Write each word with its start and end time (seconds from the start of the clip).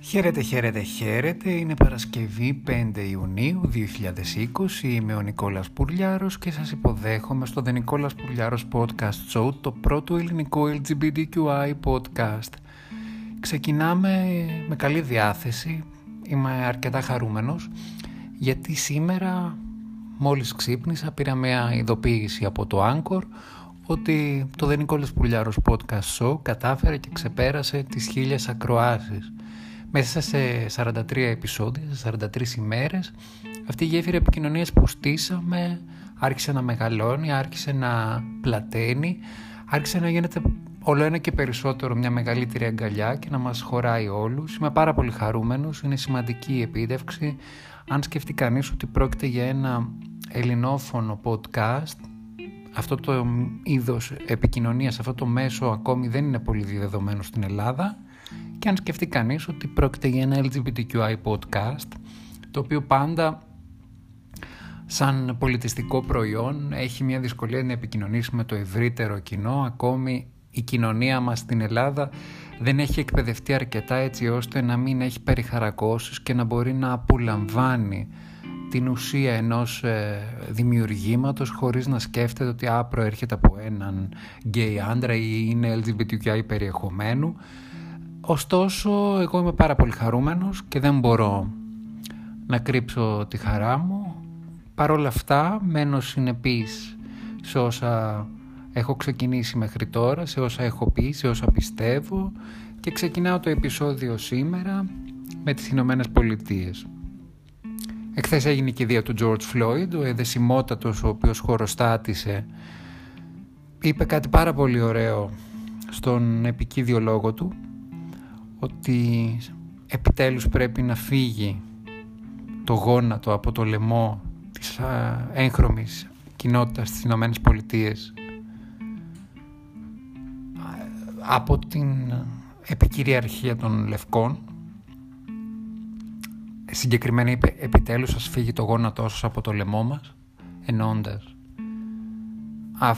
Χαίρετε, 0.00 0.40
χαίρετε, 0.40 0.80
χαίρετε. 0.80 1.50
Είναι 1.50 1.74
Παρασκευή 1.74 2.62
5 2.66 3.08
Ιουνίου 3.10 3.70
2020. 3.74 4.82
Είμαι 4.82 5.14
ο 5.14 5.20
Νικόλας 5.20 5.70
Πουρλιάρος 5.70 6.38
και 6.38 6.50
σας 6.50 6.70
υποδέχομαι 6.70 7.46
στο 7.46 7.62
The 7.66 7.72
Νικόλας 7.72 8.14
Πουρλιάρος 8.14 8.66
Podcast 8.72 9.32
Show, 9.32 9.50
το 9.60 9.72
πρώτο 9.72 10.16
ελληνικό 10.16 10.62
LGBTQI 10.66 11.72
podcast. 11.84 12.52
Ξεκινάμε 13.40 14.24
με 14.68 14.76
καλή 14.76 15.00
διάθεση. 15.00 15.84
Είμαι 16.26 16.50
αρκετά 16.50 17.00
χαρούμενος 17.00 17.70
γιατί 18.38 18.74
σήμερα 18.74 19.56
μόλις 20.18 20.54
ξύπνησα 20.54 21.10
πήρα 21.12 21.34
μια 21.34 21.74
ειδοποίηση 21.74 22.44
από 22.44 22.66
το 22.66 22.84
Anchor 22.86 23.22
ότι 23.86 24.46
το 24.56 24.68
The 24.70 24.78
Νικόλας 24.78 25.12
Πουρλιάρος 25.12 25.58
Podcast 25.64 26.18
Show 26.18 26.38
κατάφερε 26.42 26.96
και 26.96 27.08
ξεπέρασε 27.12 27.82
τις 27.82 28.06
χίλιες 28.06 28.48
ακροάσεις. 28.48 29.32
Μέσα 29.90 30.20
σε 30.20 30.66
43 30.76 31.16
επεισόδια, 31.16 31.82
σε 31.90 32.10
43 32.34 32.56
ημέρες, 32.56 33.12
αυτή 33.68 33.84
η 33.84 33.86
γέφυρα 33.86 34.16
επικοινωνίας 34.16 34.72
που 34.72 34.86
στήσαμε 34.86 35.80
άρχισε 36.18 36.52
να 36.52 36.62
μεγαλώνει, 36.62 37.32
άρχισε 37.32 37.72
να 37.72 38.22
πλαταίνει, 38.40 39.18
άρχισε 39.66 39.98
να 39.98 40.10
γίνεται 40.10 40.42
όλο 40.82 41.02
ένα 41.02 41.18
και 41.18 41.32
περισσότερο 41.32 41.94
μια 41.94 42.10
μεγαλύτερη 42.10 42.64
αγκαλιά 42.64 43.14
και 43.14 43.28
να 43.30 43.38
μας 43.38 43.60
χωράει 43.60 44.08
όλους. 44.08 44.56
Είμαι 44.56 44.70
πάρα 44.70 44.94
πολύ 44.94 45.10
χαρούμενος, 45.10 45.80
είναι 45.82 45.96
σημαντική 45.96 46.52
η 46.52 46.62
επίτευξη. 46.62 47.36
Αν 47.88 48.02
σκεφτεί 48.02 48.32
κανείς 48.32 48.70
ότι 48.70 48.86
πρόκειται 48.86 49.26
για 49.26 49.44
ένα 49.44 49.88
ελληνόφωνο 50.28 51.20
podcast, 51.22 51.98
αυτό 52.74 52.94
το 52.94 53.26
είδος 53.62 54.12
επικοινωνίας, 54.26 54.98
αυτό 54.98 55.14
το 55.14 55.26
μέσο 55.26 55.66
ακόμη 55.66 56.08
δεν 56.08 56.24
είναι 56.24 56.38
πολύ 56.38 56.64
διδεδομένο 56.64 57.22
στην 57.22 57.42
Ελλάδα, 57.42 57.98
και 58.68 58.74
αν 58.74 58.80
σκεφτεί 58.80 59.06
κανείς 59.06 59.48
ότι 59.48 59.66
πρόκειται 59.66 60.08
για 60.08 60.22
ένα 60.22 60.40
LGBTQI 60.42 61.14
podcast 61.22 61.88
το 62.50 62.60
οποίο 62.60 62.82
πάντα 62.82 63.42
σαν 64.86 65.36
πολιτιστικό 65.38 66.02
προϊόν 66.02 66.72
έχει 66.72 67.04
μια 67.04 67.20
δυσκολία 67.20 67.62
να 67.62 67.72
επικοινωνήσει 67.72 68.36
με 68.36 68.44
το 68.44 68.54
ευρύτερο 68.54 69.18
κοινό. 69.18 69.62
Ακόμη 69.66 70.26
η 70.50 70.62
κοινωνία 70.62 71.20
μας 71.20 71.38
στην 71.38 71.60
Ελλάδα 71.60 72.10
δεν 72.58 72.78
έχει 72.78 73.00
εκπαιδευτεί 73.00 73.54
αρκετά 73.54 73.94
έτσι 73.96 74.28
ώστε 74.28 74.60
να 74.60 74.76
μην 74.76 75.00
έχει 75.00 75.20
περιχαρακώσεις 75.20 76.20
και 76.20 76.34
να 76.34 76.44
μπορεί 76.44 76.72
να 76.72 76.92
απολαμβάνει 76.92 78.08
την 78.70 78.88
ουσία 78.88 79.34
ενός 79.34 79.84
ε, 79.84 80.18
δημιουργήματος 80.48 81.50
χωρίς 81.50 81.86
να 81.86 81.98
σκέφτεται 81.98 82.50
ότι 82.50 82.66
α, 82.66 82.84
προέρχεται 82.84 83.34
από 83.34 83.56
έναν 83.64 84.08
γκέι 84.46 84.80
άντρα 84.80 85.14
ή 85.14 85.46
είναι 85.50 85.80
LGBTQI 85.84 86.40
περιεχομένου 86.46 87.36
Ωστόσο, 88.30 89.18
εγώ 89.20 89.38
είμαι 89.38 89.52
πάρα 89.52 89.74
πολύ 89.74 89.90
χαρούμενος 89.90 90.62
και 90.68 90.80
δεν 90.80 90.98
μπορώ 90.98 91.50
να 92.46 92.58
κρύψω 92.58 93.26
τη 93.30 93.36
χαρά 93.36 93.78
μου. 93.78 94.14
Παρ' 94.74 94.90
όλα 94.90 95.08
αυτά, 95.08 95.58
μένω 95.62 96.00
συνεπής 96.00 96.96
σε 97.42 97.58
όσα 97.58 98.26
έχω 98.72 98.94
ξεκινήσει 98.94 99.56
μέχρι 99.56 99.86
τώρα, 99.86 100.26
σε 100.26 100.40
όσα 100.40 100.62
έχω 100.62 100.90
πει, 100.90 101.12
σε 101.12 101.28
όσα 101.28 101.50
πιστεύω 101.50 102.32
και 102.80 102.90
ξεκινάω 102.90 103.40
το 103.40 103.50
επεισόδιο 103.50 104.16
σήμερα 104.16 104.84
με 105.44 105.54
τις 105.54 105.68
Ηνωμένες 105.68 106.08
Πολιτείες. 106.08 106.86
Εχθές 108.14 108.44
έγινε 108.44 108.70
και 108.70 108.82
η 108.82 108.86
δία 108.86 109.02
του 109.02 109.14
George 109.20 109.56
Floyd, 109.56 109.88
ο 109.98 110.02
εδεσιμότατος 110.02 111.02
ο 111.02 111.08
οποίος 111.08 111.38
χωροστάτησε 111.38 112.46
είπε 113.80 114.04
κάτι 114.04 114.28
πάρα 114.28 114.52
πολύ 114.52 114.80
ωραίο 114.80 115.30
στον 115.90 116.44
επικίδιο 116.44 117.00
λόγο 117.00 117.32
του 117.32 117.52
ότι 118.58 119.38
επιτέλους 119.86 120.48
πρέπει 120.48 120.82
να 120.82 120.94
φύγει 120.94 121.60
το 122.64 122.74
γόνατο 122.74 123.32
από 123.32 123.52
το 123.52 123.64
λαιμό 123.64 124.20
της 124.52 124.80
έγχρωμης 125.32 126.08
κοινότητας 126.36 126.88
στις 126.88 127.02
Ηνωμένες 127.02 127.40
Πολιτείες 127.40 128.12
από 131.20 131.58
την 131.58 132.12
επικυριαρχία 132.66 133.56
των 133.56 133.86
Λευκών. 133.86 134.38
Συγκεκριμένα 136.70 137.30
είπε 137.30 137.54
επιτέλους 137.58 138.14
ας 138.14 138.28
φύγει 138.28 138.52
το 138.52 138.62
γόνατό 138.62 139.08
σας 139.08 139.24
από 139.24 139.40
το 139.40 139.52
λαιμό 139.52 139.82
μας 139.82 140.14
ενώντας 140.66 141.37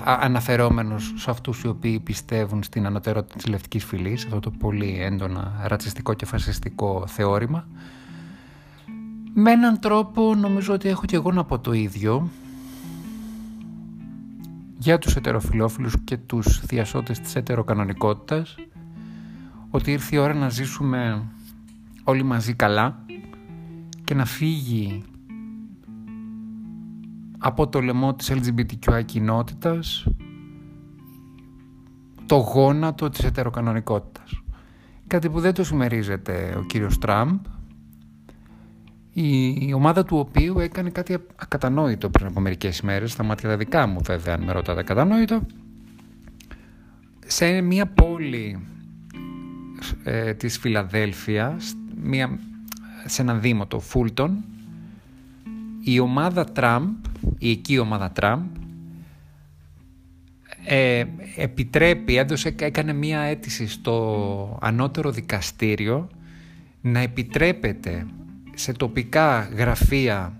αναφερόμενος 0.04 1.12
σε 1.16 1.30
αυτούς 1.30 1.62
οι 1.62 1.68
οποίοι 1.68 2.00
πιστεύουν 2.00 2.62
στην 2.62 2.86
ανωτερότητα 2.86 3.34
της 3.34 3.46
λευτικής 3.46 3.84
φυλής, 3.84 4.24
αυτό 4.24 4.40
το 4.40 4.50
πολύ 4.50 4.98
έντονα 5.00 5.60
ρατσιστικό 5.66 6.14
και 6.14 6.26
φασιστικό 6.26 7.04
θεώρημα. 7.06 7.66
Με 9.34 9.50
έναν 9.50 9.80
τρόπο 9.80 10.34
νομίζω 10.34 10.72
ότι 10.74 10.88
έχω 10.88 11.04
και 11.04 11.16
εγώ 11.16 11.32
να 11.32 11.44
πω 11.44 11.58
το 11.58 11.72
ίδιο 11.72 12.30
για 14.78 14.98
τους 14.98 15.16
ετεροφιλόφιλους 15.16 15.94
και 16.04 16.16
τους 16.16 16.60
θειασότες 16.60 17.20
της 17.20 17.34
ετεροκανονικότητας 17.36 18.54
ότι 19.70 19.92
ήρθε 19.92 20.16
η 20.16 20.18
ώρα 20.18 20.34
να 20.34 20.48
ζήσουμε 20.48 21.22
όλοι 22.04 22.22
μαζί 22.22 22.54
καλά 22.54 23.04
και 24.04 24.14
να 24.14 24.24
φύγει 24.24 25.04
από 27.42 27.68
το 27.68 27.80
λαιμό 27.80 28.14
της 28.14 28.32
LGBTQI 28.32 29.02
κοινότητας 29.04 30.06
το 32.26 32.36
γόνατο 32.36 33.08
της 33.08 33.24
ετεροκανονικότητας. 33.24 34.42
Κάτι 35.06 35.30
που 35.30 35.40
δεν 35.40 35.54
το 35.54 35.64
συμμερίζεται 35.64 36.54
ο 36.58 36.62
κύριος 36.62 36.98
Τραμπ, 36.98 37.38
η 39.12 39.72
ομάδα 39.74 40.04
του 40.04 40.18
οποίου 40.18 40.58
έκανε 40.58 40.90
κάτι 40.90 41.18
ακατανόητο 41.36 42.10
πριν 42.10 42.26
από 42.26 42.40
μερικές 42.40 42.78
ημέρες, 42.78 43.12
στα 43.12 43.22
μάτια 43.22 43.48
τα 43.48 43.56
δικά 43.56 43.86
μου 43.86 44.00
βέβαια 44.02 44.34
αν 44.34 44.42
με 44.42 44.52
ρωτάτε 44.52 44.80
ακατανόητο, 44.80 45.46
σε 47.26 47.60
μια 47.60 47.86
πόλη 47.86 48.66
ε, 50.04 50.34
της 50.34 50.58
Φιλαδέλφειας, 50.58 51.74
μια, 52.02 52.38
σε 53.04 53.22
ένα 53.22 53.34
δήμο 53.34 53.66
το 53.66 53.80
Φούλτον, 53.80 54.44
η 55.80 55.98
ομάδα 55.98 56.44
Τραμπ 56.44 56.94
η 57.38 57.50
εκεί 57.50 57.78
ομάδα 57.78 58.10
Τραμπ 58.10 58.44
ε, 60.64 61.04
επιτρέπει, 61.36 62.16
έδωσε, 62.16 62.54
έκανε 62.58 62.92
μία 62.92 63.20
αίτηση 63.20 63.68
στο 63.68 64.58
ανώτερο 64.60 65.10
δικαστήριο 65.10 66.08
να 66.80 66.98
επιτρέπεται 66.98 68.06
σε 68.54 68.72
τοπικά 68.72 69.40
γραφεία 69.56 70.36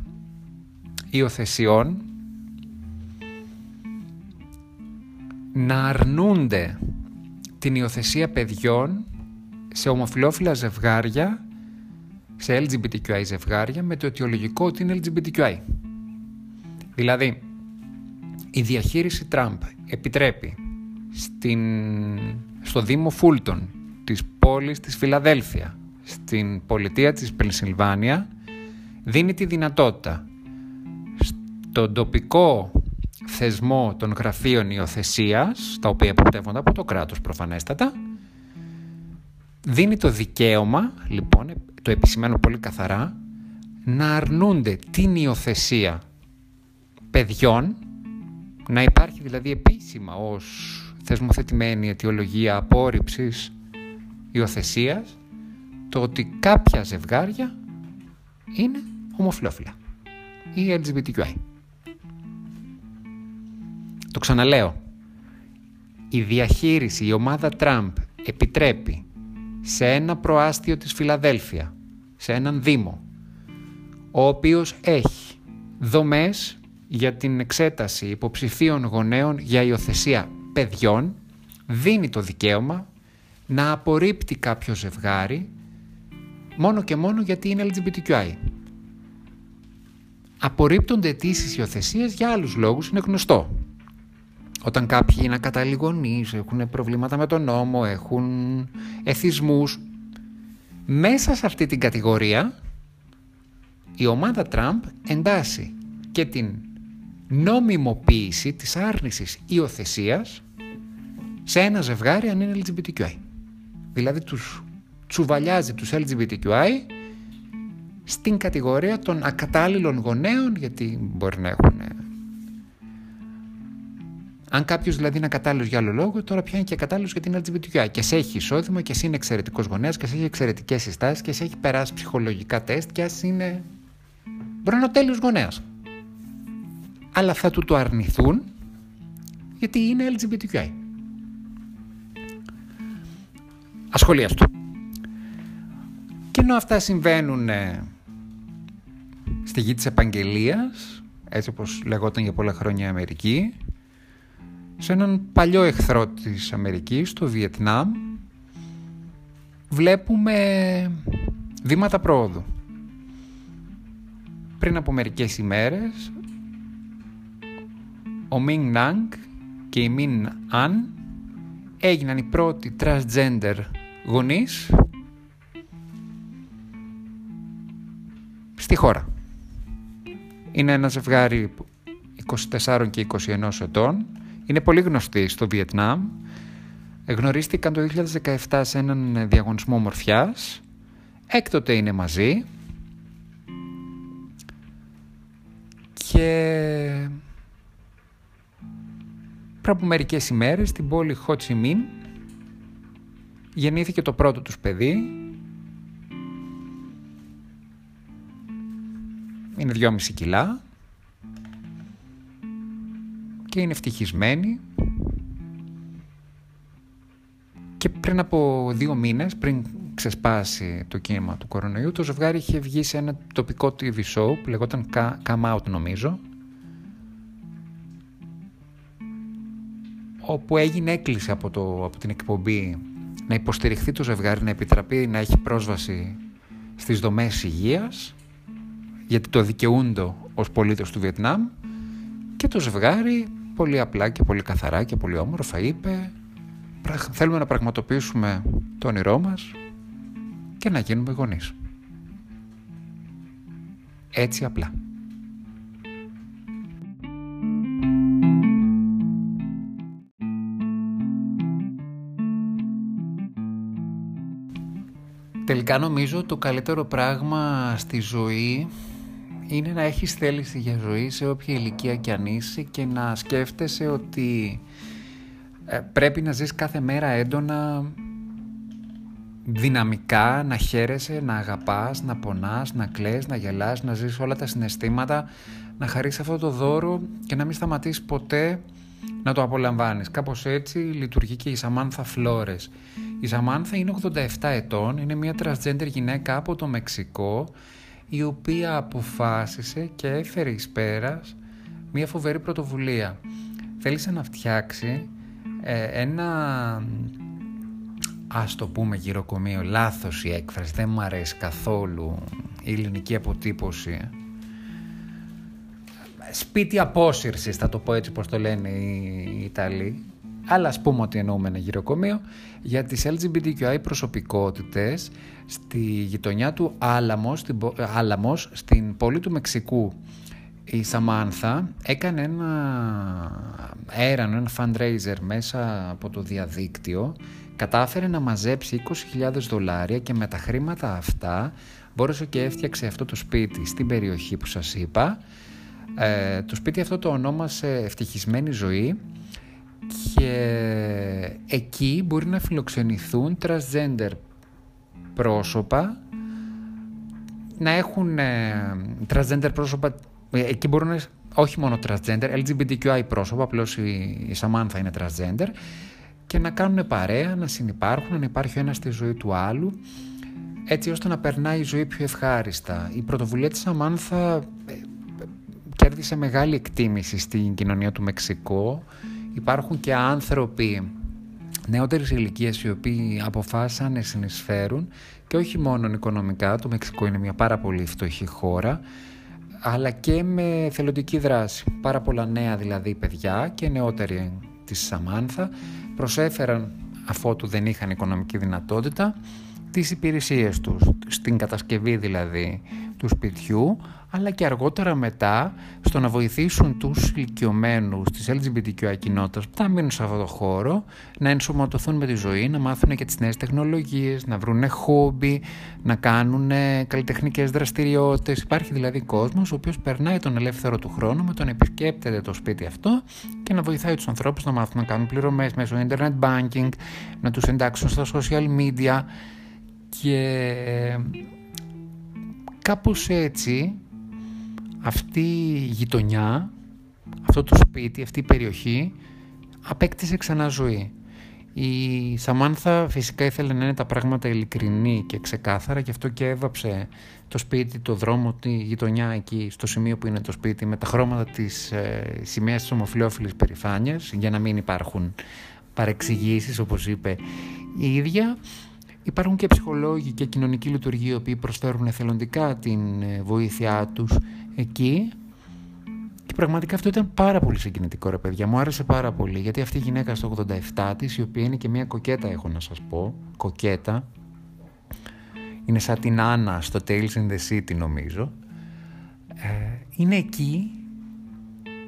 υιοθεσιών 1.11 1.97
να 5.53 5.85
αρνούνται 5.85 6.79
την 7.59 7.75
υιοθεσία 7.75 8.29
παιδιών 8.29 9.05
σε 9.73 9.89
ομοφιλόφιλα 9.89 10.55
ζευγάρια, 10.55 11.45
σε 12.37 12.59
LGBTQI 12.59 13.23
ζευγάρια, 13.25 13.83
με 13.83 13.97
το 13.97 14.07
αιτιολογικό 14.07 14.65
ότι 14.65 14.83
είναι 14.83 15.01
LGBTQI. 15.03 15.57
Δηλαδή, 17.01 17.43
η 18.51 18.61
διαχείριση 18.63 19.25
Τραμπ 19.25 19.61
επιτρέπει 19.87 20.55
στην, 21.13 21.61
στο 22.63 22.83
Δήμο 22.83 23.11
Φούλτον 23.11 23.69
της 24.05 24.23
πόλης 24.39 24.81
της 24.81 24.97
Φιλαδέλφια, 24.97 25.79
στην 26.03 26.67
πολιτεία 26.67 27.13
της 27.13 27.33
Πενσιλβάνια, 27.33 28.29
δίνει 29.05 29.35
τη 29.35 29.45
δυνατότητα 29.45 30.27
στον 31.61 31.95
τοπικό 31.95 32.73
θεσμό 33.27 33.95
των 33.99 34.13
γραφείων 34.13 34.71
υιοθεσίας, 34.71 35.79
τα 35.81 35.89
οποία 35.89 36.09
εποπτεύονται 36.09 36.59
από 36.59 36.73
το 36.73 36.85
κράτος 36.85 37.21
προφανέστατα, 37.21 37.93
δίνει 39.67 39.97
το 39.97 40.11
δικαίωμα, 40.11 40.93
λοιπόν, 41.09 41.53
το 41.83 41.91
επισημαίνω 41.91 42.39
πολύ 42.39 42.59
καθαρά, 42.59 43.17
να 43.85 44.17
αρνούνται 44.17 44.79
την 44.91 45.17
υιοθεσία 45.17 46.01
παιδιών, 47.11 47.77
να 48.69 48.83
υπάρχει 48.83 49.21
δηλαδή 49.23 49.51
επίσημα 49.51 50.15
ως 50.15 50.45
θεσμοθετημένη 51.05 51.89
αιτιολογία 51.89 52.57
απόρριψης 52.57 53.53
υιοθεσίας 54.33 55.19
το 55.89 56.01
ότι 56.01 56.37
κάποια 56.41 56.83
ζευγάρια 56.83 57.55
είναι 58.57 58.79
ομοφιλόφιλα 59.17 59.75
ή 60.55 60.81
LGBTQI. 60.85 61.35
Το 64.11 64.19
ξαναλέω. 64.19 64.83
Η 66.09 66.23
διαχείριση, 66.23 67.05
η 67.05 67.13
ομάδα 67.13 67.49
Τραμπ 67.49 67.97
επιτρέπει 68.25 69.05
σε 69.61 69.93
ένα 69.93 70.17
προάστιο 70.17 70.77
της 70.77 70.93
Φιλαδέλφια, 70.93 71.75
σε 72.17 72.33
έναν 72.33 72.63
δήμο, 72.63 73.03
ο 74.11 74.27
οποίος 74.27 74.75
έχει 74.81 75.35
δομές 75.79 76.60
για 76.93 77.15
την 77.15 77.41
εξέταση 77.41 78.07
υποψηφίων 78.07 78.85
γονέων 78.85 79.39
για 79.39 79.63
υιοθεσία 79.63 80.29
παιδιών 80.53 81.15
δίνει 81.67 82.09
το 82.09 82.21
δικαίωμα 82.21 82.87
να 83.47 83.73
απορρίπτει 83.73 84.37
κάποιο 84.37 84.75
ζευγάρι 84.75 85.49
μόνο 86.57 86.83
και 86.83 86.97
μόνο 86.97 87.23
γιατί 87.23 87.49
είναι 87.49 87.67
LGBTQI. 87.67 88.33
Απορρίπτονται 90.39 91.09
αιτήσεις 91.09 91.57
υιοθεσίας 91.57 92.13
για 92.13 92.31
άλλους 92.31 92.57
λόγους, 92.57 92.89
είναι 92.89 93.01
γνωστό. 93.05 93.51
Όταν 94.63 94.87
κάποιοι 94.87 95.17
είναι 95.21 95.35
ακαταλληγωνείς, 95.35 96.33
έχουν 96.33 96.69
προβλήματα 96.69 97.17
με 97.17 97.27
τον 97.27 97.43
νόμο, 97.43 97.83
έχουν 97.87 98.25
εθισμούς. 99.05 99.79
Μέσα 100.87 101.35
σε 101.35 101.47
αυτή 101.47 101.67
την 101.67 101.81
κατηγορία 101.81 102.55
η 103.95 104.07
ομάδα 104.07 104.43
Τραμπ 104.43 104.83
εντάσσει 105.09 105.75
και 106.13 106.25
την 106.25 106.55
νόμιμοποίηση 107.33 108.53
της 108.53 108.77
άρνησης 108.77 109.39
υιοθεσίας 109.47 110.43
σε 111.45 111.61
ένα 111.61 111.81
ζευγάρι 111.81 112.29
αν 112.29 112.41
είναι 112.41 112.59
LGBTQI. 112.65 113.15
Δηλαδή 113.93 114.21
τους 114.21 114.65
τσουβαλιάζει 115.07 115.75
τους 115.75 115.91
LGBTQI 115.93 116.69
στην 118.05 118.37
κατηγορία 118.37 118.99
των 118.99 119.23
ακατάλληλων 119.23 119.99
γονέων 119.99 120.57
γιατί 120.57 120.99
μπορεί 121.01 121.41
να 121.41 121.49
έχουν 121.49 121.81
αν 124.53 124.65
κάποιος 124.65 124.97
δηλαδή 124.97 125.19
είναι 125.19 125.29
κατάλληλο 125.29 125.65
για 125.65 125.79
άλλο 125.79 125.93
λόγο, 125.93 126.23
τώρα 126.23 126.43
πια 126.43 126.59
είναι 126.59 126.67
και 126.67 126.77
κατάλληλο 126.77 127.09
γιατί 127.13 127.29
είναι 127.29 127.41
LGBTQI. 127.45 127.87
Και 127.91 128.03
σε 128.03 128.17
έχει 128.17 128.37
εισόδημα 128.37 128.81
και 128.81 128.93
εσύ 128.93 129.07
είναι 129.07 129.17
εξαιρετικός 129.17 129.67
γονέας 129.67 129.97
και 129.97 130.07
σε 130.07 130.15
έχει 130.15 130.25
εξαιρετικές 130.25 130.83
συστάσεις 130.83 131.23
και 131.23 131.33
σε 131.33 131.45
έχει 131.45 131.57
περάσει 131.57 131.95
ψυχολογικά 131.95 132.63
τεστ 132.63 132.93
και 132.93 133.03
ας 133.03 133.23
είναι. 133.23 133.63
Μπορεί 134.63 134.71
να 134.71 134.77
είναι 134.77 134.85
ο 134.85 134.91
τέλειος 134.91 135.19
γονέας. 135.19 135.63
Αλλά 137.13 137.35
θα 137.35 137.51
του 137.51 137.61
το 137.65 137.75
αρνηθούν 137.75 138.43
γιατί 139.59 139.79
είναι 139.79 140.05
LGBTQI. 140.19 140.71
Ασχολίαστο. 143.91 144.47
Και 146.31 146.41
ενώ 146.41 146.55
αυτά 146.55 146.79
συμβαίνουν 146.79 147.49
ε, 147.49 147.83
στη 149.45 149.61
γη 149.61 149.75
της 149.75 149.87
επαγγελίας, 149.87 151.03
έτσι 151.29 151.51
όπως 151.51 151.83
λεγόταν 151.87 152.23
για 152.23 152.33
πολλά 152.33 152.53
χρόνια 152.53 152.87
η 152.87 152.89
Αμερική, 152.89 153.55
σε 154.79 154.93
έναν 154.93 155.21
παλιό 155.33 155.63
εχθρό 155.63 156.07
της 156.07 156.53
Αμερικής, 156.53 157.13
το 157.13 157.29
Βιετνάμ, 157.29 157.91
βλέπουμε 159.69 160.91
βήματα 161.63 161.99
πρόοδου. 161.99 162.45
Πριν 164.59 164.77
από 164.77 164.93
μερικές 164.93 165.39
ημέρες, 165.39 166.13
ο 168.33 168.41
Μινγκ 168.41 168.73
Νάγκ 168.73 169.13
και 169.69 169.81
η 169.81 169.89
Μιν 169.89 170.29
Αν 170.49 170.89
έγιναν 171.81 172.19
οι 172.19 172.23
πρώτοι 172.23 172.77
transgender 172.81 173.55
γονείς 174.05 174.71
στη 178.55 178.75
χώρα. 178.75 179.09
Είναι 180.53 180.73
ένα 180.73 180.89
ζευγάρι 180.89 181.55
24 182.61 182.87
και 182.91 183.07
21 183.27 183.51
ετών 183.61 184.07
είναι 184.51 184.61
πολύ 184.61 184.81
γνωστή 184.81 185.29
στο 185.29 185.49
Βιετνάμ. 185.49 186.09
Γνωρίστηκαν 187.07 187.73
το 187.73 187.87
2017 188.49 188.61
σε 188.65 188.79
έναν 188.79 189.29
διαγωνισμό 189.29 189.79
μορφιάς. 189.79 190.61
Έκτοτε 191.27 191.73
είναι 191.73 191.93
μαζί. 191.93 192.45
Και 195.93 197.09
πριν 199.71 199.83
από 199.83 199.91
μερικές 199.91 200.29
ημέρες 200.29 200.69
στην 200.69 200.89
πόλη 200.89 201.15
Χοτσιμίν 201.15 201.79
γεννήθηκε 203.55 204.03
το 204.03 204.13
πρώτο 204.13 204.41
τους 204.41 204.59
παιδί. 204.59 204.91
Είναι 209.57 209.73
2,5 209.75 209.97
κιλά. 210.15 210.63
Και 213.49 213.61
είναι 213.61 213.71
ευτυχισμένοι 213.71 214.61
και 217.77 217.89
πριν 217.89 218.19
από 218.19 218.71
δύο 218.75 218.95
μήνες, 218.95 219.37
πριν 219.37 219.65
ξεσπάσει 219.95 220.85
το 220.89 220.99
κίνημα 220.99 221.37
του 221.37 221.49
κορονοϊού, 221.49 221.93
το 221.93 222.03
ζευγάρι 222.03 222.39
είχε 222.39 222.59
βγει 222.59 222.83
σε 222.83 222.99
ένα 222.99 223.17
τοπικό 223.35 223.67
TV 223.81 223.99
show 224.15 224.35
που 224.43 224.49
λεγόταν 224.49 224.87
Come 225.27 225.55
Out 225.55 225.65
νομίζω 225.65 226.19
όπου 230.33 230.57
έγινε 230.57 230.93
έκκληση 230.93 231.31
από, 231.31 231.51
το, 231.51 231.85
από 231.85 231.99
την 231.99 232.11
εκπομπή 232.11 232.79
να 233.27 233.35
υποστηριχθεί 233.35 233.93
το 233.93 234.05
ζευγάρι, 234.05 234.43
να 234.43 234.51
επιτραπεί 234.51 235.07
να 235.07 235.19
έχει 235.19 235.39
πρόσβαση 235.39 236.17
στις 236.77 237.01
δομές 237.01 237.43
υγείας 237.43 238.15
γιατί 239.07 239.29
το 239.29 239.43
δικαιούνται 239.43 240.15
ως 240.35 240.51
πολίτες 240.51 240.91
του 240.91 241.01
Βιετνάμ 241.01 241.47
και 242.37 242.49
το 242.49 242.61
ζευγάρι 242.61 243.27
πολύ 243.55 243.81
απλά 243.81 244.09
και 244.09 244.23
πολύ 244.23 244.43
καθαρά 244.43 244.85
και 244.85 244.97
πολύ 244.97 245.19
όμορφα 245.19 245.59
είπε 245.59 246.11
θέλουμε 247.11 247.39
να 247.39 247.47
πραγματοποιήσουμε 247.47 248.43
το 248.79 248.89
όνειρό 248.89 249.19
μας 249.19 249.51
και 250.59 250.71
να 250.71 250.79
γίνουμε 250.79 251.13
γονείς. 251.13 251.55
Έτσι 254.11 254.45
απλά. 254.45 254.73
Τελικά 265.45 265.79
νομίζω 265.79 266.25
το 266.25 266.37
καλύτερο 266.37 266.85
πράγμα 266.85 267.75
στη 267.77 268.01
ζωή 268.01 268.69
είναι 269.47 269.73
να 269.73 269.83
έχεις 269.83 270.15
θέληση 270.15 270.59
για 270.59 270.79
ζωή 270.81 271.11
σε 271.11 271.29
όποια 271.29 271.55
ηλικία 271.55 271.97
κι 271.97 272.11
αν 272.11 272.27
είσαι 272.27 272.63
και 272.63 272.85
να 272.85 273.15
σκέφτεσαι 273.15 273.87
ότι 273.87 274.61
ε, 275.67 275.81
πρέπει 275.93 276.23
να 276.23 276.33
ζεις 276.33 276.55
κάθε 276.55 276.81
μέρα 276.81 277.07
έντονα 277.07 277.85
δυναμικά, 279.45 280.43
να 280.43 280.57
χαίρεσαι, 280.57 281.21
να 281.25 281.37
αγαπάς, 281.37 282.03
να 282.03 282.17
πονάς, 282.17 282.75
να 282.75 282.87
κλαις, 282.87 283.27
να 283.27 283.37
γελάς, 283.37 283.83
να 283.83 283.95
ζεις 283.95 284.19
όλα 284.19 284.37
τα 284.37 284.47
συναισθήματα, 284.47 285.29
να 285.79 285.87
χαρείς 285.87 286.21
αυτό 286.21 286.39
το 286.39 286.51
δώρο 286.51 287.01
και 287.27 287.35
να 287.35 287.45
μην 287.45 287.55
σταματήσεις 287.55 288.03
ποτέ 288.03 288.61
να 289.23 289.33
το 289.33 289.43
απολαμβάνεις. 289.43 290.11
Κάπως 290.11 290.47
έτσι 290.47 290.79
λειτουργεί 290.79 291.37
και 291.37 291.51
η 291.51 291.55
Σαμάνθα 291.55 292.03
Φλόρες. 292.05 292.71
Η 293.21 293.27
Σαμάνθα 293.27 293.77
είναι 293.77 293.95
87 294.03 294.27
ετών, 294.41 294.99
είναι 294.99 295.15
μια 295.15 295.35
transgender 295.43 295.87
γυναίκα 295.87 296.37
από 296.37 296.55
το 296.55 296.67
Μεξικό 296.67 297.49
η 298.09 298.23
οποία 298.23 298.77
αποφάσισε 298.77 299.91
και 299.97 300.09
έφερε 300.09 300.51
εις 300.51 300.69
πέρας 300.69 301.37
μια 301.93 302.07
φοβερή 302.07 302.41
πρωτοβουλία. 302.41 303.19
Θέλησε 303.79 304.11
να 304.11 304.23
φτιάξει 304.23 305.09
ε, 305.63 305.85
ένα 305.85 306.83
ας 308.29 308.55
το 308.55 308.67
πούμε 308.69 308.97
γυροκομείο, 308.97 309.63
λάθος 309.63 310.25
η 310.25 310.33
έκφραση, 310.33 310.73
δεν 310.75 310.89
μου 310.89 311.01
αρέσει 311.01 311.37
καθόλου 311.37 312.19
η 312.63 312.73
ελληνική 312.73 313.15
αποτύπωση. 313.15 314.01
Σπίτι 316.33 316.79
απόσυρσης 316.79 317.57
θα 317.57 317.69
το 317.69 317.79
πω 317.79 317.95
έτσι 317.95 318.13
πως 318.13 318.27
το 318.27 318.39
λένε 318.39 318.69
οι 318.69 319.41
Ιταλοί 319.45 320.05
αλλά 320.53 320.69
ας 320.69 320.81
πούμε 320.81 321.03
ότι 321.03 321.19
εννοούμε 321.19 321.49
ένα 321.49 321.59
γυροκομείο 321.59 322.21
για 322.63 322.85
τις 322.85 323.07
LGBTQI 323.07 323.77
προσωπικότητες 323.83 325.11
στη 325.47 325.79
γειτονιά 325.81 326.53
του 326.53 326.75
Άλαμος, 326.79 327.41
στην, 327.41 327.59
Άλαμος, 327.95 328.51
στην 328.53 328.97
πόλη 328.97 329.21
του 329.21 329.31
Μεξικού. 329.31 329.93
Η 330.65 330.83
Σαμάνθα 330.83 331.69
έκανε 331.83 332.23
ένα 332.23 332.51
έρανο, 333.91 334.37
ένα 334.37 334.51
fundraiser 334.57 335.17
μέσα 335.21 335.91
από 335.91 336.11
το 336.11 336.23
διαδίκτυο, 336.23 337.17
κατάφερε 337.57 338.07
να 338.07 338.21
μαζέψει 338.21 338.83
20.000 339.19 339.33
δολάρια 339.33 339.99
και 339.99 340.15
με 340.15 340.27
τα 340.27 340.37
χρήματα 340.39 340.97
αυτά 340.97 341.53
μπόρεσε 341.95 342.25
και 342.27 342.43
έφτιαξε 342.43 342.87
αυτό 342.87 343.05
το 343.05 343.17
σπίτι 343.17 343.67
στην 343.67 343.87
περιοχή 343.87 344.37
που 344.37 344.47
σας 344.47 344.75
είπα. 344.75 345.19
Ε, 345.99 346.43
το 346.43 346.55
σπίτι 346.55 346.81
αυτό 346.81 346.99
το 346.99 347.09
ονόμασε 347.09 347.83
Ευτυχισμένη 347.85 348.51
Ζωή 348.51 348.99
και 350.15 351.37
εκεί 351.47 352.03
μπορεί 352.07 352.27
να 352.27 352.39
φιλοξενηθούν 352.39 353.39
transgender 353.43 354.11
πρόσωπα 355.15 356.01
να 357.59 357.71
έχουν 357.71 358.19
ε, 358.19 358.77
transgender 359.15 359.51
πρόσωπα 359.55 359.95
ε, 360.31 360.41
εκεί 360.41 360.69
μπορούν 360.69 360.89
να 360.89 360.99
όχι 361.35 361.61
μόνο 361.61 361.79
transgender, 361.87 362.43
LGBTQI 362.45 363.03
πρόσωπα, 363.09 363.43
απλώς 363.43 363.77
η, 363.77 363.91
η 364.29 364.35
Samantha 364.41 364.79
είναι 364.79 364.91
transgender 364.99 365.47
και 366.27 366.39
να 366.39 366.51
κάνουν 366.51 366.87
παρέα, 366.87 367.37
να 367.37 367.47
συνεπάρχουν, 367.47 368.19
να 368.19 368.25
υπάρχει 368.25 368.59
ο 368.59 368.61
ένας 368.61 368.77
στη 368.77 368.91
ζωή 368.91 369.15
του 369.15 369.35
άλλου 369.35 369.73
έτσι 370.65 370.91
ώστε 370.91 371.09
να 371.09 371.19
περνάει 371.19 371.61
η 371.61 371.63
ζωή 371.63 371.87
πιο 371.87 372.05
ευχάριστα. 372.05 372.91
Η 372.95 373.03
πρωτοβουλία 373.03 373.49
της 373.49 373.67
Samantha 373.67 374.41
ε, 374.67 374.75
κέρδισε 375.77 376.17
μεγάλη 376.17 376.55
εκτίμηση 376.55 377.19
στην 377.19 377.55
κοινωνία 377.55 377.93
του 377.93 378.03
Μεξικού 378.03 378.83
Υπάρχουν 379.35 379.81
και 379.81 379.95
άνθρωποι 379.95 380.91
νεότερες 381.67 382.11
ηλικίε 382.11 382.51
οι 382.65 382.69
οποίοι 382.69 383.23
αποφάσισαν 383.25 383.93
να 383.93 384.03
συνεισφέρουν 384.03 384.89
και 385.27 385.37
όχι 385.37 385.59
μόνο 385.59 385.89
οικονομικά, 385.89 386.59
το 386.59 386.69
Μεξικό 386.69 387.07
είναι 387.07 387.19
μια 387.19 387.33
πάρα 387.33 387.59
πολύ 387.59 387.87
φτωχή 387.87 388.27
χώρα, 388.27 388.81
αλλά 389.61 389.91
και 389.91 390.23
με 390.23 390.69
θελοντική 390.73 391.19
δράση. 391.19 391.65
Πάρα 391.81 392.01
πολλά 392.01 392.27
νέα 392.27 392.57
δηλαδή 392.57 392.95
παιδιά 392.95 393.53
και 393.55 393.69
νεότεροι 393.69 394.39
της 394.65 394.79
Σαμάνθα 394.79 395.51
προσέφεραν 395.97 396.73
αφότου 397.07 397.47
δεν 397.47 397.67
είχαν 397.67 397.91
οικονομική 397.91 398.39
δυνατότητα 398.39 399.15
τις 399.71 399.91
υπηρεσίες 399.91 400.61
τους, 400.61 400.83
στην 401.09 401.39
κατασκευή 401.39 401.97
δηλαδή 401.97 402.63
του 403.01 403.09
σπιτιού, 403.09 403.77
αλλά 404.11 404.31
και 404.31 404.45
αργότερα 404.45 404.95
μετά 404.95 405.55
στο 405.81 406.01
να 406.01 406.09
βοηθήσουν 406.09 406.79
τους 406.79 407.11
ηλικιωμένους 407.11 408.11
της 408.11 408.31
LGBTQI 408.31 408.99
κοινότητας 408.99 409.49
που 409.49 409.57
θα 409.57 409.69
μείνουν 409.69 409.91
σε 409.91 410.03
αυτό 410.03 410.19
το 410.19 410.27
χώρο, 410.27 410.85
να 411.19 411.31
ενσωματωθούν 411.31 411.95
με 411.95 412.07
τη 412.07 412.15
ζωή, 412.15 412.49
να 412.49 412.59
μάθουν 412.59 412.97
και 412.97 413.05
τις 413.05 413.19
νέες 413.19 413.37
τεχνολογίες, 413.37 414.27
να 414.27 414.39
βρουν 414.39 414.69
χόμπι, 414.69 415.43
να 415.83 415.95
κάνουν 415.95 416.51
καλλιτεχνικές 416.87 417.51
δραστηριότητες. 417.51 418.43
Υπάρχει 418.43 418.73
δηλαδή 418.73 419.01
κόσμος 419.01 419.53
ο 419.53 419.55
οποίος 419.55 419.79
περνάει 419.79 420.19
τον 420.19 420.37
ελεύθερο 420.37 420.79
του 420.79 420.89
χρόνο 420.89 421.23
με 421.23 421.35
τον 421.35 421.49
επισκέπτεται 421.49 422.21
το 422.21 422.33
σπίτι 422.33 422.67
αυτό 422.67 423.03
και 423.43 423.55
να 423.55 423.63
βοηθάει 423.63 423.95
τους 423.95 424.09
ανθρώπους 424.09 424.45
να 424.45 424.53
μάθουν 424.53 424.81
να 424.81 424.87
κάνουν 424.87 425.07
πληρωμές 425.07 425.55
μέσω 425.55 425.87
internet 425.89 426.13
banking, 426.21 426.69
να 427.21 427.31
τους 427.31 427.43
εντάξουν 427.45 427.89
στα 427.89 428.05
social 428.15 428.47
media 428.59 429.03
και 430.01 430.27
κάπως 432.63 433.09
έτσι 433.09 433.75
αυτή 434.81 435.21
η 435.21 435.69
γειτονιά, 435.71 436.51
αυτό 437.29 437.43
το 437.43 437.57
σπίτι, 437.57 438.03
αυτή 438.03 438.19
η 438.19 438.23
περιοχή 438.23 438.93
απέκτησε 439.63 440.17
ξανά 440.17 440.49
ζωή. 440.49 440.93
Η 441.53 442.17
Σαμάνθα 442.17 442.89
φυσικά 442.89 443.25
ήθελε 443.25 443.53
να 443.53 443.65
είναι 443.65 443.75
τα 443.75 443.85
πράγματα 443.85 444.29
ειλικρινή 444.29 445.05
και 445.07 445.19
ξεκάθαρα 445.19 445.81
και 445.81 445.91
αυτό 445.91 446.09
και 446.09 446.29
έβαψε 446.29 446.89
το 447.29 447.39
σπίτι, 447.39 447.79
το 447.79 447.95
δρόμο, 447.95 448.33
τη 448.33 448.51
γειτονιά 448.51 449.09
εκεί 449.09 449.49
στο 449.51 449.67
σημείο 449.67 449.99
που 449.99 450.07
είναι 450.07 450.21
το 450.21 450.33
σπίτι 450.33 450.67
με 450.67 450.77
τα 450.77 450.87
χρώματα 450.87 451.25
της 451.25 451.73
ε, 451.73 452.21
σημαίας 452.23 452.63
της 452.63 452.71
ομοφιλόφιλης 452.71 453.35
περηφάνειας 453.35 454.13
για 454.13 454.31
να 454.31 454.39
μην 454.39 454.57
υπάρχουν 454.57 455.15
παρεξηγήσεις 455.75 456.59
όπως 456.59 456.87
είπε 456.87 457.17
η 457.79 457.95
ίδια 457.95 458.37
Υπάρχουν 459.03 459.37
και 459.37 459.47
ψυχολόγοι 459.47 460.13
και 460.13 460.25
κοινωνικοί 460.25 460.69
λειτουργοί 460.69 461.09
οι 461.09 461.15
οποίοι 461.15 461.37
προσφέρουν 461.37 461.87
εθελοντικά 461.87 462.57
την 462.57 463.03
ε, 463.03 463.23
βοήθειά 463.23 463.87
τους 463.93 464.19
εκεί. 464.55 465.13
Και 466.27 466.35
πραγματικά 466.37 466.75
αυτό 466.75 466.89
ήταν 466.89 467.11
πάρα 467.15 467.41
πολύ 467.41 467.59
συγκινητικό 467.59 468.11
ρε 468.11 468.19
παιδιά, 468.19 468.47
μου 468.47 468.59
άρεσε 468.59 468.85
πάρα 468.85 469.13
πολύ 469.13 469.39
γιατί 469.39 469.61
αυτή 469.61 469.77
η 469.77 469.81
γυναίκα 469.81 470.15
στο 470.15 470.35
87 470.77 470.95
της 470.97 471.17
η 471.17 471.23
οποία 471.23 471.43
είναι 471.43 471.57
και 471.57 471.69
μια 471.69 471.85
κοκέτα 471.85 472.29
έχω 472.29 472.49
να 472.49 472.61
σας 472.61 472.81
πω, 472.89 473.15
κοκέτα. 473.37 474.05
Είναι 475.65 475.79
σαν 475.79 476.01
την 476.01 476.21
Άννα 476.21 476.61
στο 476.61 476.79
Tales 476.89 477.11
in 477.15 477.31
the 477.31 477.39
City 477.51 477.77
νομίζω. 477.77 478.33
Ε, 479.35 479.79
είναι 479.97 480.17
εκεί. 480.17 480.71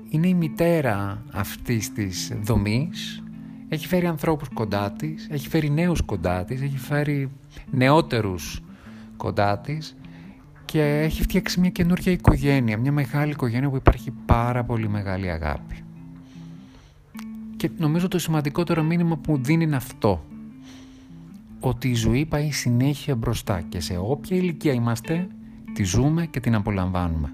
Είναι 0.08 0.28
η 0.28 0.34
μητέρα 0.34 1.22
αυτής 1.32 1.92
της 1.92 2.32
δομής 2.42 3.22
έχει 3.72 3.86
φέρει 3.86 4.06
ανθρώπους 4.06 4.48
κοντά 4.48 4.92
της, 4.92 5.28
έχει 5.30 5.48
φέρει 5.48 5.70
νέους 5.70 6.02
κοντά 6.02 6.44
της, 6.44 6.62
έχει 6.62 6.78
φέρει 6.78 7.30
νεότερους 7.70 8.62
κοντά 9.16 9.58
της 9.58 9.96
και 10.64 10.82
έχει 10.82 11.22
φτιάξει 11.22 11.60
μια 11.60 11.70
καινούργια 11.70 12.12
οικογένεια, 12.12 12.78
μια 12.78 12.92
μεγάλη 12.92 13.30
οικογένεια 13.30 13.70
που 13.70 13.76
υπάρχει 13.76 14.10
πάρα 14.26 14.64
πολύ 14.64 14.88
μεγάλη 14.88 15.30
αγάπη. 15.30 15.84
Και 17.56 17.70
νομίζω 17.78 18.08
το 18.08 18.18
σημαντικότερο 18.18 18.82
μήνυμα 18.82 19.16
που 19.16 19.32
μου 19.32 19.42
δίνει 19.42 19.64
είναι 19.64 19.76
αυτό. 19.76 20.24
Ότι 21.60 21.88
η 21.88 21.94
ζωή 21.94 22.26
πάει 22.26 22.50
συνέχεια 22.50 23.14
μπροστά 23.14 23.60
και 23.60 23.80
σε 23.80 23.96
όποια 23.96 24.36
ηλικία 24.36 24.72
είμαστε 24.72 25.26
τη 25.74 25.82
ζούμε 25.82 26.26
και 26.26 26.40
την 26.40 26.54
απολαμβάνουμε. 26.54 27.32